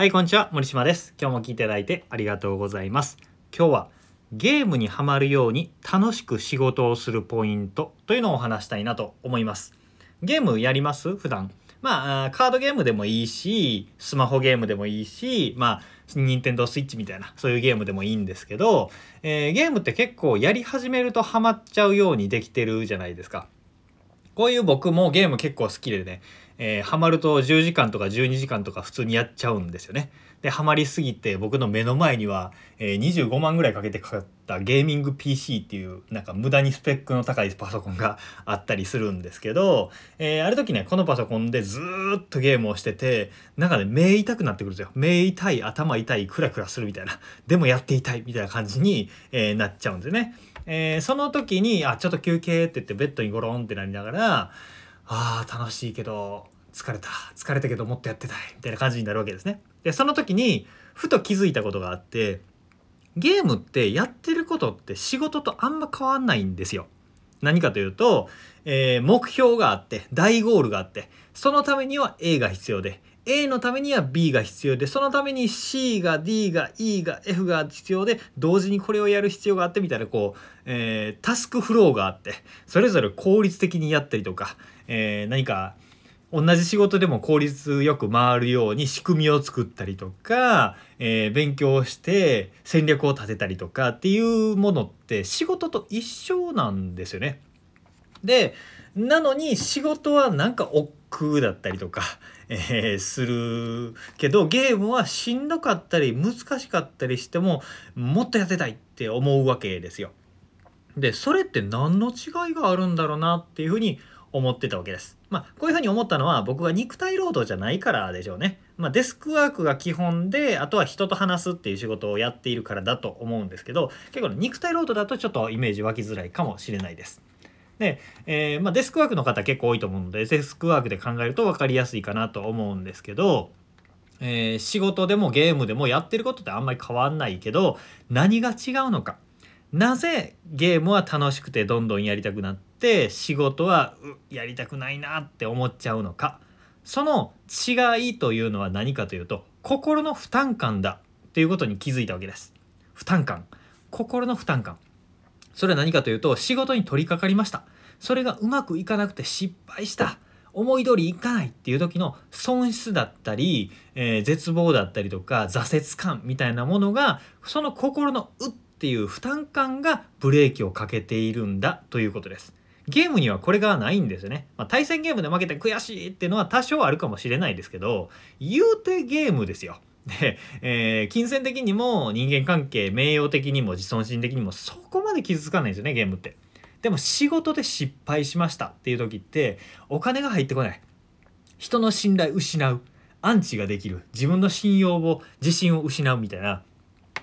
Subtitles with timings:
[0.00, 0.48] はい、こんにちは。
[0.50, 1.12] 森島です。
[1.20, 3.18] 今日も聞いていただいてありがとうございます。
[3.54, 3.88] 今日は
[4.32, 9.74] ゲームにはまるように楽しく仕事をするポイントというのをお話したいなと思います。
[10.22, 11.16] ゲームやります？
[11.16, 11.50] 普段。
[11.82, 15.82] まあ、カードゲームでもいいし、スマホゲームでもいいし、まあ、
[16.14, 18.90] 任天堂スイッチみたいな、そういうゲームでもいいんですけど、
[19.22, 23.48] えーゲームって結構やり始めるとハマっちゃうようにできてるじゃないですか。
[24.34, 26.22] こういう僕もゲーム結構好きでね、
[26.62, 30.12] えーハマると10時間とか12時間とか普通にやっちゃうんですよね。
[30.42, 50.34] でハマりすぎて僕の目の前には、えー25万ぐらいかけて買ったゲーミング PC っていうなんか無駄にスペックの高いパソコンがあったりするんですけど、えーある時ねこのパソコンでずーっとゲームをしててなんかね目痛くなってくるんですよ目痛い頭痛いクラクラするみたいなでもやっていたいみたいな感じに、えーなっちゃうんですよね。
[50.66, 54.50] えーその時にあちょっと休憩って言ってベッドにゴロンってなりながら
[55.12, 59.60] ああ楽しいけど疲れた疲れたけどもっとやってたいみたいな感じになるわけですね。
[59.82, 62.40] でその時にふと気づいたことがあって
[63.16, 66.86] ゲームってやってることって仕事とあんま変わんないんですよ。
[67.42, 68.28] 何かというと、
[68.64, 82.34] えー目標があって大ゴールがあってそのためには A が必要で A のためには B が必要でそのために C が D が E が F が必要で同時にこれをやる必要があってみたいなこう、えータスクフローがあって
[82.66, 84.56] それぞれ効率的にやったりとか、
[84.88, 85.74] えー何か
[86.32, 97.40] 同じ仕事でも効率よく回るように仕組みを作ったりとか、えー勉強して戦略を立てたりとかっていうものって仕事と一緒なんですよね。
[98.24, 98.54] で
[98.96, 102.02] なのに仕事はなんか億劫だったりとか、
[102.48, 107.62] えーするけどゲームはしんどかったり難しかったりしても
[107.94, 110.12] もっとやってたいって思うわけですよ。
[110.96, 114.00] でそれって何の違いがあるんだろうなっていうふうに
[114.32, 115.18] 思ってたわけです。
[115.28, 118.60] まあこういうふうに思ったのは僕が肉体労働じゃないからでしょうね。
[118.80, 127.20] まあ、デスクワークが基本であとは人と話すっていう仕事をやっているからだと思うんですけど結構肉体労働だとちょっとイメージ湧きづらいかもしれないです。
[127.80, 133.50] で、えーまあ、デスクワークの方結構多いと思うのでデスクワークで考えると分かりやすいかなと思うんですけど、
[134.20, 137.78] えー仕事でもゲームでもやってることってあんまり変わんないけど
[138.10, 139.16] 何が違うのか。
[139.72, 143.94] なぜゲームは楽しくてどんどんやりたくなって仕事は
[144.28, 146.40] やりたくないなって思っちゃうのか。
[146.84, 152.52] その違いというのは何かというと心の負担感だっていうことに気づいたわけです。
[152.92, 153.46] 負担感。
[153.90, 154.76] 心の負担感。
[155.54, 157.64] それは何かというと仕事に取り掛かりました。
[158.00, 160.18] それがうまくいかなくて失敗した。
[160.52, 172.54] 思い通りいかないっていう時の損失だったり、えー絶望だったりとか挫折感みたいなものがその心のうっていう負担感がブレーキをかけているんだということです。
[172.88, 178.10] ゲームにはこれがないんですよね、まあ、対戦ゲームで負けて悔しいっていうのは多少あるかもしれないですけど
[178.40, 179.78] 言うてゲームですよ。
[180.06, 186.36] で、えー金銭的にも人間関係名誉的にも自尊心的にもそこまで傷つかないんですよねゲームって。
[186.82, 189.58] でも仕事で失敗しましたっていう時って
[189.88, 190.80] お金が入ってこない。
[191.58, 192.80] 人の信頼失う。
[193.22, 194.02] アンチができる。
[194.14, 196.62] 自分の信用を自信を失うみたいな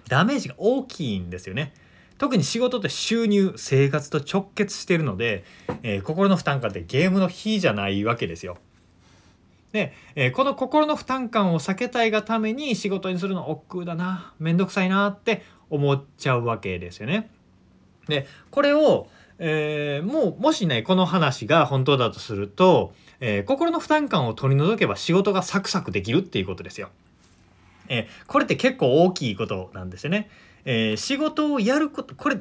[0.07, 1.73] ダメージが大きいんですよね。
[2.17, 5.43] 特に仕事って収入生活と直結してるので、
[5.83, 8.57] えー心の負担感ってゲームの比じゃないわけですよ。
[9.71, 17.29] で、えーこの心の負担感を避けたいがために仕事にするの億劫だなめんどくさいなって思っちゃうわけですよね。
[18.07, 26.89] でこれを、えーもうもしねこの話が本当だとすると、えー心の負担感を取り除けば仕事がサクサクできるっていうことですよ。
[27.89, 30.29] えーこれって結構大きいことなんですよね。
[30.65, 32.37] えー仕事をやることこれ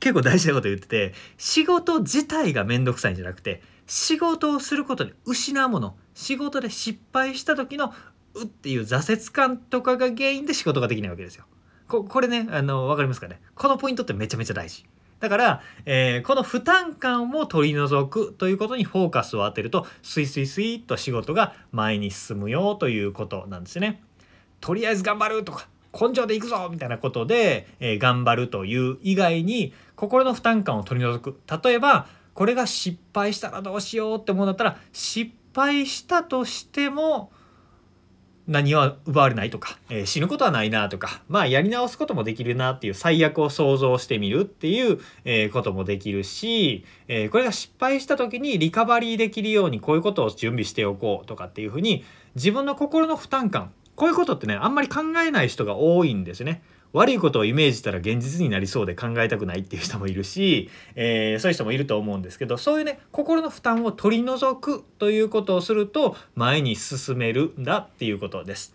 [0.00, 7.94] 結構大事なこと言ってて仕事自体が面倒くさいんじゃなくて仕事をすることで失うもの仕事で失敗した時の
[8.34, 11.44] うっていう挫折感とかが原因で仕事ができないわけですよ。
[11.86, 13.40] ここれねあの分かりますかね？
[13.54, 14.84] このポイントってめちゃめちゃ大事。
[15.24, 24.02] だから、えーこの負担感を取り除くということにフォーカスを当てるとスイスイスイと仕事が前に進むよということなんですね。
[24.60, 25.66] とりあえず頑張るとか
[25.98, 37.32] 根性でいくぞみたいなことで、えー頑張るという以外に心の負担感を取り除く例えばこれが失敗したらどうしようって思うんだったら失敗したとしても
[38.46, 52.04] 何は奪われないとか、えー死ぬことはないなとかまあやり直すこともできるなっていう最悪を想像してみるっていう、えーこともできるし、えーこれが失敗した時にリカバリーできるようにこういうことを準備しておこうとかっていうふうに
[52.34, 56.62] 自分の心の負担感こういうことってねあんまり考えない人が多いんですね。
[56.94, 68.74] 悪いことをイメージしたら現実になりそうで考えたくないっていう人もいるし、えーそういう人もいると思うんですけどそういうね心の負担を取り除くということをすると前に進めるんだっていうことです。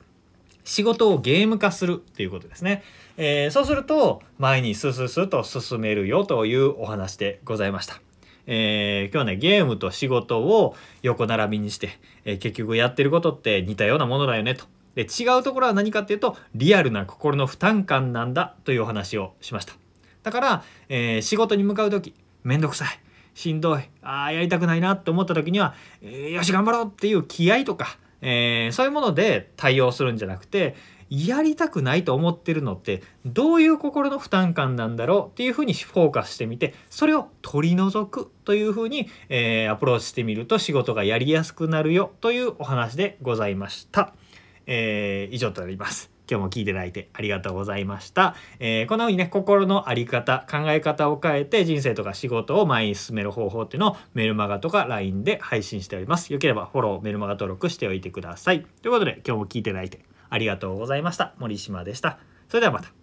[0.65, 2.83] 仕事をゲーム化するっていうことですね。
[3.17, 8.01] えー、そうすると前にスススと進めるよというお話でございました。
[8.45, 14.65] えー、今日ねゲームと仕事を横並びにして、えー、結局やってることって似たようなものだよねと。
[14.95, 19.73] で違うところは何かっていうとリアルな心の負担感なんだというお話をしました。
[20.23, 22.13] だから、えー、仕事に向かう時
[22.43, 22.87] めんどくさい
[23.33, 30.75] しんどいあやりたくないなって思った時には、えー、よし頑張ろうっていう気合とか、えー、そういうもので対応するんじゃなくて
[31.09, 44.13] やりたくないと思ってるのってどういう心の負担感なんだろうっていうふうにフォーカスしてみてそれを取り除くというふうに、えー、アプローチしてみると仕事がやりやすくなるよというお話でございました。
[44.71, 46.11] えー、以上となります。
[46.29, 48.35] 今日も聞いていただいてありがとうございました。
[48.59, 56.31] えー、こんな風にね、心の在り方、考え方を変えて人生とか仕事を前に進める方法っていうのをメルマガとか LINE で配信しております。
[56.31, 58.63] よければフォロー、メルマガ登録しておいてください。
[58.83, 61.33] ということで今日も聞いていただいてありがとうございました。
[61.39, 62.19] 森島でした。
[62.47, 62.98] それではまた。